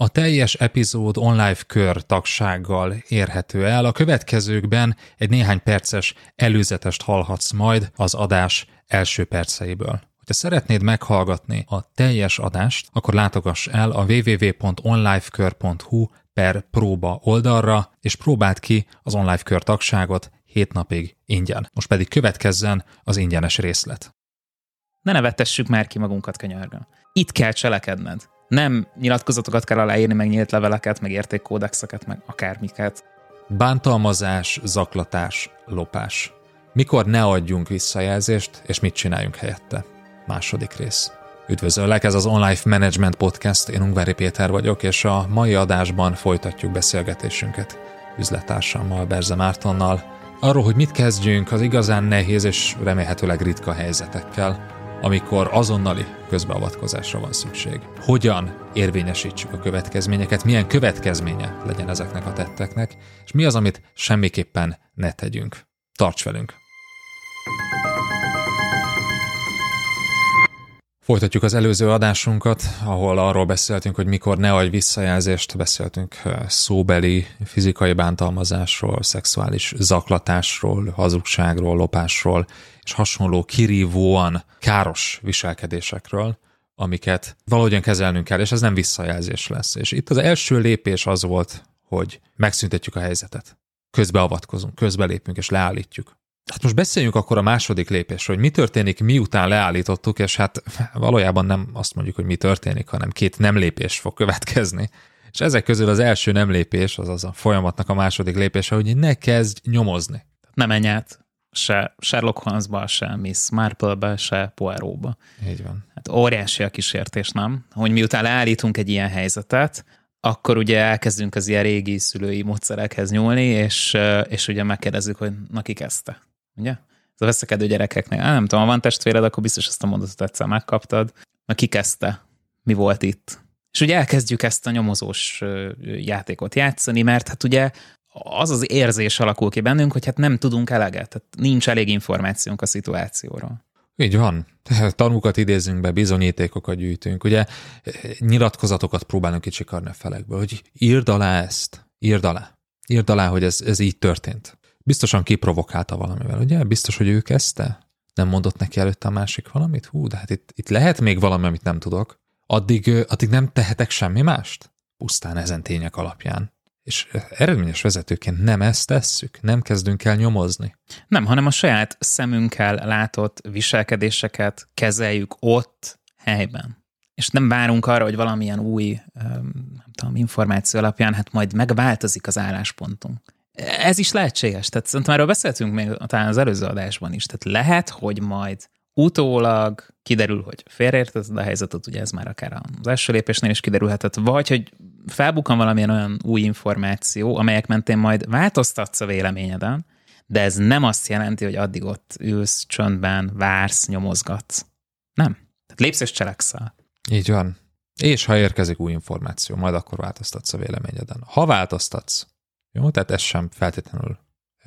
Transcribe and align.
A 0.00 0.08
teljes 0.08 0.54
epizód 0.54 1.16
online 1.16 1.56
kör 1.66 2.02
tagsággal 2.02 2.94
érhető 3.08 3.66
el. 3.66 3.84
A 3.84 3.92
következőkben 3.92 4.96
egy 5.16 5.30
néhány 5.30 5.62
perces 5.62 6.14
előzetest 6.36 7.02
hallhatsz 7.02 7.50
majd 7.50 7.90
az 7.96 8.14
adás 8.14 8.66
első 8.86 9.24
perceiből. 9.24 10.00
Ha 10.26 10.32
szeretnéd 10.32 10.82
meghallgatni 10.82 11.64
a 11.68 11.92
teljes 11.94 12.38
adást, 12.38 12.88
akkor 12.92 13.14
látogass 13.14 13.66
el 13.66 13.90
a 13.90 14.04
www.onlifekör.hu 14.04 16.06
per 16.32 16.64
próba 16.70 17.20
oldalra, 17.22 17.90
és 18.00 18.14
próbáld 18.14 18.58
ki 18.58 18.86
az 19.02 19.14
online 19.14 19.38
kör 19.38 19.62
tagságot 19.62 20.30
7 20.44 20.72
napig 20.72 21.16
ingyen. 21.24 21.70
Most 21.72 21.88
pedig 21.88 22.08
következzen 22.08 22.84
az 23.02 23.16
ingyenes 23.16 23.58
részlet. 23.58 24.14
Ne 25.02 25.12
nevettessük 25.12 25.66
már 25.66 25.86
ki 25.86 25.98
magunkat 25.98 26.36
könyörgöm. 26.36 26.86
Itt 27.12 27.32
kell 27.32 27.52
cselekedned. 27.52 28.28
Nem 28.48 28.86
nyilatkozatokat 29.00 29.64
kell 29.64 29.78
aláírni, 29.78 30.14
meg 30.14 30.28
nyílt 30.28 30.50
leveleket, 30.50 31.00
meg 31.00 31.10
értékkódexeket, 31.10 32.06
meg 32.06 32.18
akármiket. 32.26 33.04
Bántalmazás, 33.48 34.60
zaklatás, 34.64 35.50
lopás. 35.66 36.32
Mikor 36.72 37.06
ne 37.06 37.24
adjunk 37.24 37.68
visszajelzést, 37.68 38.62
és 38.66 38.80
mit 38.80 38.94
csináljunk 38.94 39.36
helyette? 39.36 39.84
Második 40.26 40.72
rész. 40.72 41.12
Üdvözöllek, 41.48 42.04
ez 42.04 42.14
az 42.14 42.26
Online 42.26 42.56
Management 42.64 43.14
Podcast, 43.14 43.68
én 43.68 43.82
Ungvári 43.82 44.12
Péter 44.12 44.50
vagyok, 44.50 44.82
és 44.82 45.04
a 45.04 45.26
mai 45.28 45.54
adásban 45.54 46.14
folytatjuk 46.14 46.72
beszélgetésünket 46.72 47.78
üzletársammal, 48.18 49.04
Berze 49.04 49.34
Mártonnal, 49.34 50.02
arról, 50.40 50.62
hogy 50.62 50.76
mit 50.76 50.90
kezdjünk 50.90 51.52
az 51.52 51.60
igazán 51.60 52.04
nehéz 52.04 52.44
és 52.44 52.76
remélhetőleg 52.82 53.40
ritka 53.40 53.72
helyzetekkel, 53.72 54.77
amikor 55.00 55.48
azonnali 55.52 56.06
közbeavatkozásra 56.28 57.20
van 57.20 57.32
szükség. 57.32 57.80
Hogyan 58.00 58.70
érvényesítsük 58.72 59.52
a 59.52 59.58
következményeket, 59.58 60.44
milyen 60.44 60.68
következménye 60.68 61.62
legyen 61.66 61.88
ezeknek 61.88 62.26
a 62.26 62.32
tetteknek, 62.32 62.96
és 63.24 63.32
mi 63.32 63.44
az, 63.44 63.54
amit 63.54 63.82
semmiképpen 63.94 64.78
ne 64.94 65.12
tegyünk. 65.12 65.56
Tarts 65.94 66.24
velünk! 66.24 66.67
Folytatjuk 71.08 71.42
az 71.42 71.54
előző 71.54 71.90
adásunkat, 71.90 72.62
ahol 72.84 73.18
arról 73.18 73.44
beszéltünk, 73.44 73.94
hogy 73.94 74.06
mikor 74.06 74.38
ne 74.38 74.54
adj 74.54 74.68
visszajelzést, 74.68 75.56
beszéltünk 75.56 76.22
szóbeli, 76.48 77.26
fizikai 77.44 77.92
bántalmazásról, 77.92 79.02
szexuális 79.02 79.74
zaklatásról, 79.76 80.90
hazugságról, 80.90 81.76
lopásról, 81.76 82.46
és 82.82 82.92
hasonló 82.92 83.44
kirívóan 83.44 84.44
káros 84.58 85.20
viselkedésekről, 85.22 86.38
amiket 86.74 87.36
valahogyan 87.44 87.80
kezelnünk 87.80 88.24
kell, 88.24 88.40
és 88.40 88.52
ez 88.52 88.60
nem 88.60 88.74
visszajelzés 88.74 89.46
lesz. 89.46 89.74
És 89.74 89.92
itt 89.92 90.10
az 90.10 90.16
első 90.16 90.58
lépés 90.58 91.06
az 91.06 91.22
volt, 91.22 91.62
hogy 91.82 92.20
megszüntetjük 92.36 92.96
a 92.96 93.00
helyzetet. 93.00 93.58
Közbeavatkozunk, 93.90 94.74
közbelépünk 94.74 95.36
és 95.36 95.48
leállítjuk. 95.48 96.17
Hát 96.50 96.62
most 96.62 96.74
beszéljünk 96.74 97.14
akkor 97.14 97.38
a 97.38 97.42
második 97.42 97.90
lépésről, 97.90 98.36
hogy 98.36 98.44
mi 98.44 98.50
történik, 98.50 99.00
miután 99.00 99.48
leállítottuk, 99.48 100.18
és 100.18 100.36
hát 100.36 100.62
valójában 100.92 101.46
nem 101.46 101.68
azt 101.72 101.94
mondjuk, 101.94 102.16
hogy 102.16 102.24
mi 102.24 102.36
történik, 102.36 102.88
hanem 102.88 103.10
két 103.10 103.38
nem 103.38 103.56
lépés 103.56 103.98
fog 103.98 104.14
következni. 104.14 104.90
És 105.30 105.40
ezek 105.40 105.64
közül 105.64 105.88
az 105.88 105.98
első 105.98 106.32
nem 106.32 106.50
lépés, 106.50 106.98
azaz 106.98 107.24
a 107.24 107.32
folyamatnak 107.32 107.88
a 107.88 107.94
második 107.94 108.36
lépése, 108.36 108.74
hogy 108.74 108.96
ne 108.96 109.14
kezdj 109.14 109.70
nyomozni. 109.70 110.24
Ne 110.54 110.66
menj 110.66 110.88
át 110.88 111.26
se 111.50 111.94
Sherlock 111.98 112.38
Holmesba, 112.38 112.86
se 112.86 113.16
Miss 113.16 113.50
Marple-be, 113.50 114.16
se 114.16 114.52
Poirot-ba. 114.54 115.16
Így 115.48 115.62
van. 115.62 115.84
Hát 115.94 116.08
óriási 116.08 116.62
a 116.62 116.68
kísértés, 116.68 117.30
nem? 117.30 117.64
Hogy 117.70 117.90
miután 117.90 118.22
leállítunk 118.22 118.76
egy 118.76 118.88
ilyen 118.88 119.08
helyzetet, 119.08 119.84
akkor 120.20 120.56
ugye 120.56 120.78
elkezdünk 120.78 121.34
az 121.34 121.48
ilyen 121.48 121.62
régi 121.62 121.98
szülői 121.98 122.42
módszerekhez 122.42 123.10
nyúlni, 123.10 123.44
és, 123.44 123.96
és 124.28 124.48
ugye 124.48 124.62
megkérdezzük, 124.62 125.16
hogy 125.16 125.32
na 125.50 125.62
ki 125.62 125.72
kezdte 125.72 126.20
ugye? 126.58 126.70
Ez 126.70 127.20
a 127.20 127.24
veszekedő 127.24 127.66
gyerekeknél. 127.66 128.20
Á, 128.20 128.32
nem 128.32 128.46
tudom, 128.46 128.64
ha 128.64 128.70
van 128.70 128.80
testvéred, 128.80 129.24
akkor 129.24 129.42
biztos 129.42 129.66
ezt 129.66 129.82
a 129.82 129.86
mondatot 129.86 130.20
egyszer 130.20 130.46
megkaptad. 130.46 131.12
Na 131.46 131.54
ki 131.54 131.66
kezdte? 131.66 132.24
Mi 132.62 132.74
volt 132.74 133.02
itt? 133.02 133.38
És 133.72 133.80
ugye 133.80 133.96
elkezdjük 133.96 134.42
ezt 134.42 134.66
a 134.66 134.70
nyomozós 134.70 135.42
játékot 135.82 136.54
játszani, 136.54 137.02
mert 137.02 137.28
hát 137.28 137.44
ugye 137.44 137.70
az 138.12 138.50
az 138.50 138.70
érzés 138.70 139.20
alakul 139.20 139.50
ki 139.50 139.60
bennünk, 139.60 139.92
hogy 139.92 140.04
hát 140.04 140.16
nem 140.16 140.38
tudunk 140.38 140.70
eleget, 140.70 141.08
tehát 141.08 141.28
nincs 141.36 141.68
elég 141.68 141.88
információnk 141.88 142.62
a 142.62 142.66
szituációról. 142.66 143.64
Így 143.96 144.16
van. 144.16 144.46
Tanúkat 144.90 145.36
idézünk 145.36 145.80
be, 145.80 145.90
bizonyítékokat 145.90 146.76
gyűjtünk. 146.76 147.24
Ugye 147.24 147.44
nyilatkozatokat 148.18 149.02
próbálunk 149.02 149.40
kicsikarni 149.40 149.88
a 149.88 149.92
felekből, 149.92 150.38
hogy 150.38 150.62
írd 150.72 151.08
alá 151.08 151.42
ezt, 151.42 151.86
írd 151.98 152.24
alá. 152.24 152.58
Írd 152.86 153.10
alá, 153.10 153.28
hogy 153.28 153.44
ez, 153.44 153.60
ez 153.60 153.78
így 153.78 153.98
történt. 153.98 154.58
Biztosan 154.88 155.22
kiprovokálta 155.22 155.96
valamivel, 155.96 156.40
ugye? 156.40 156.64
Biztos, 156.64 156.96
hogy 156.96 157.08
ő 157.08 157.20
kezdte? 157.20 157.78
Nem 158.14 158.28
mondott 158.28 158.58
neki 158.58 158.80
előtte 158.80 159.08
a 159.08 159.10
másik 159.10 159.52
valamit? 159.52 159.86
Hú, 159.86 160.06
de 160.06 160.16
hát 160.16 160.30
itt, 160.30 160.52
itt 160.54 160.68
lehet 160.68 161.00
még 161.00 161.20
valami, 161.20 161.46
amit 161.46 161.62
nem 161.62 161.78
tudok. 161.78 162.20
Addig, 162.46 163.04
addig 163.08 163.28
nem 163.28 163.48
tehetek 163.52 163.90
semmi 163.90 164.22
mást? 164.22 164.72
Pusztán 164.96 165.36
ezen 165.36 165.62
tények 165.62 165.96
alapján. 165.96 166.52
És 166.82 167.08
eredményes 167.30 167.82
vezetőként 167.82 168.42
nem 168.42 168.62
ezt 168.62 168.86
tesszük, 168.86 169.40
nem 169.40 169.62
kezdünk 169.62 170.04
el 170.04 170.16
nyomozni. 170.16 170.76
Nem, 171.08 171.24
hanem 171.24 171.46
a 171.46 171.50
saját 171.50 171.96
szemünkkel 172.00 172.74
látott 172.74 173.40
viselkedéseket 173.50 174.68
kezeljük 174.74 175.36
ott, 175.38 176.00
helyben. 176.16 176.84
És 177.14 177.28
nem 177.28 177.48
várunk 177.48 177.86
arra, 177.86 178.04
hogy 178.04 178.16
valamilyen 178.16 178.60
új 178.60 179.00
nem 179.12 179.90
tudom, 179.92 180.16
információ 180.16 180.80
alapján 180.80 181.14
hát 181.14 181.32
majd 181.32 181.52
megváltozik 181.54 182.26
az 182.26 182.38
álláspontunk 182.38 183.36
ez 183.58 183.98
is 183.98 184.12
lehetséges. 184.12 184.68
Tehát 184.68 184.86
szerintem 184.86 185.14
erről 185.14 185.26
beszéltünk 185.26 185.72
még 185.72 185.90
talán 186.06 186.28
az 186.28 186.36
előző 186.36 186.66
adásban 186.66 187.12
is. 187.12 187.24
Tehát 187.24 187.44
lehet, 187.44 187.88
hogy 187.88 188.22
majd 188.22 188.68
utólag 188.94 189.86
kiderül, 190.02 190.42
hogy 190.42 190.62
félreértetted 190.70 191.36
a 191.36 191.42
helyzetet, 191.42 191.86
ugye 191.86 192.00
ez 192.00 192.10
már 192.10 192.28
akár 192.28 192.62
az 192.80 192.86
első 192.86 193.12
lépésnél 193.12 193.50
is 193.50 193.60
kiderülhetett, 193.60 194.14
vagy 194.14 194.48
hogy 194.48 194.72
felbukkan 195.06 195.56
valamilyen 195.56 195.90
olyan 195.90 196.18
új 196.24 196.40
információ, 196.40 197.36
amelyek 197.36 197.66
mentén 197.66 197.98
majd 197.98 198.30
változtatsz 198.30 199.00
a 199.00 199.06
véleményeden, 199.06 199.86
de 200.26 200.40
ez 200.40 200.54
nem 200.54 200.84
azt 200.84 201.08
jelenti, 201.08 201.44
hogy 201.44 201.54
addig 201.54 201.84
ott 201.84 202.16
ülsz, 202.20 202.64
csöndben, 202.66 203.30
vársz, 203.34 203.88
nyomozgatsz. 203.88 204.66
Nem. 205.14 205.32
Tehát 205.66 205.80
lépsz 205.80 206.00
és 206.00 206.10
cselekszel. 206.10 206.74
Így 207.10 207.30
van. 207.30 207.56
És 208.02 208.24
ha 208.24 208.36
érkezik 208.36 208.80
új 208.80 208.92
információ, 208.92 209.56
majd 209.56 209.74
akkor 209.74 209.98
változtatsz 209.98 210.52
a 210.52 210.58
véleményeden. 210.58 211.22
Ha 211.26 211.46
változtatsz, 211.46 212.26
jó, 212.72 212.90
tehát 212.90 213.10
ez 213.10 213.20
sem 213.20 213.48
feltétlenül 213.50 214.18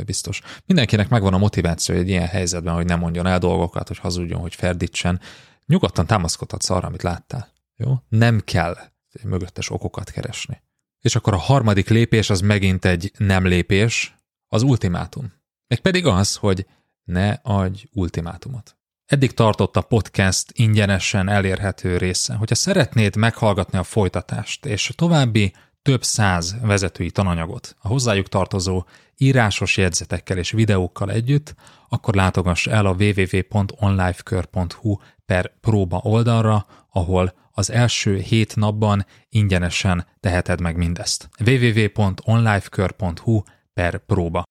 biztos. 0.04 0.42
Mindenkinek 0.66 1.10
megvan 1.10 1.34
a 1.34 1.38
motiváció 1.38 1.96
egy 1.96 2.10
ilyen 2.10 2.28
helyzetben, 2.28 2.74
hogy 2.74 2.86
nem 2.86 3.00
mondjon 3.00 3.28
el 3.28 3.40
dolgokat, 3.40 3.88
hogy 3.88 3.98
hazudjon, 3.98 4.42
hogy 4.42 4.56
ferdítsen. 4.56 5.20
Nyugodtan 5.66 6.06
támaszkodhatsz 6.06 6.70
arra, 6.70 6.88
amit 6.88 7.04
láttál. 7.04 7.54
Jó? 7.76 7.96
Nem 8.10 8.40
kell 8.40 8.78
mögöttes 9.24 9.70
okokat 9.70 10.12
keresni. 10.12 10.62
És 11.00 11.16
akkor 11.16 11.34
a 11.34 11.38
harmadik 11.38 11.90
lépés 11.90 12.30
az 12.30 12.40
megint 12.40 12.86
egy 12.86 13.12
nem 13.18 13.46
lépés, 13.46 14.16
az 14.48 14.62
ultimátum. 14.62 15.34
Meg 15.68 15.80
pedig 15.80 16.06
az, 16.06 16.36
hogy 16.36 16.66
ne 17.04 17.32
adj 17.32 17.84
ultimátumot. 17.92 18.76
Eddig 19.06 19.34
tartott 19.34 19.76
a 19.76 19.82
podcast 19.82 20.52
ingyenesen 20.54 21.30
elérhető 21.30 21.98
része. 21.98 22.34
Hogyha 22.34 22.56
szeretnéd 22.56 23.16
meghallgatni 23.16 23.78
a 23.78 23.84
folytatást 23.84 24.66
és 24.66 24.92
további 24.96 25.54
több 25.82 26.04
száz 26.04 26.56
vezetői 26.62 27.12
tananyagot 27.12 27.76
a 27.80 27.88
hozzájuk 27.88 28.28
tartozó 28.28 28.84
írásos 29.18 29.78
jegyzetekkel 29.78 30.38
és 30.38 30.52
videókkal 30.52 31.12
együtt, 31.12 31.56
akkor 31.90 32.16
látogass 32.16 32.68
el 32.68 32.86
a 32.86 32.96
www.onlifekör.hu 33.00 34.96
per 35.26 35.54
próba 35.62 36.00
oldalra, 36.04 36.66
ahol 36.92 37.34
az 37.52 37.72
első 37.72 38.18
hét 38.18 38.56
napban 38.56 39.06
ingyenesen 39.30 40.08
teheted 40.20 40.62
meg 40.62 40.78
mindezt. 40.78 41.30
www.onlifekör.hu 41.46 43.42
per 43.74 43.98
próba. 44.06 44.44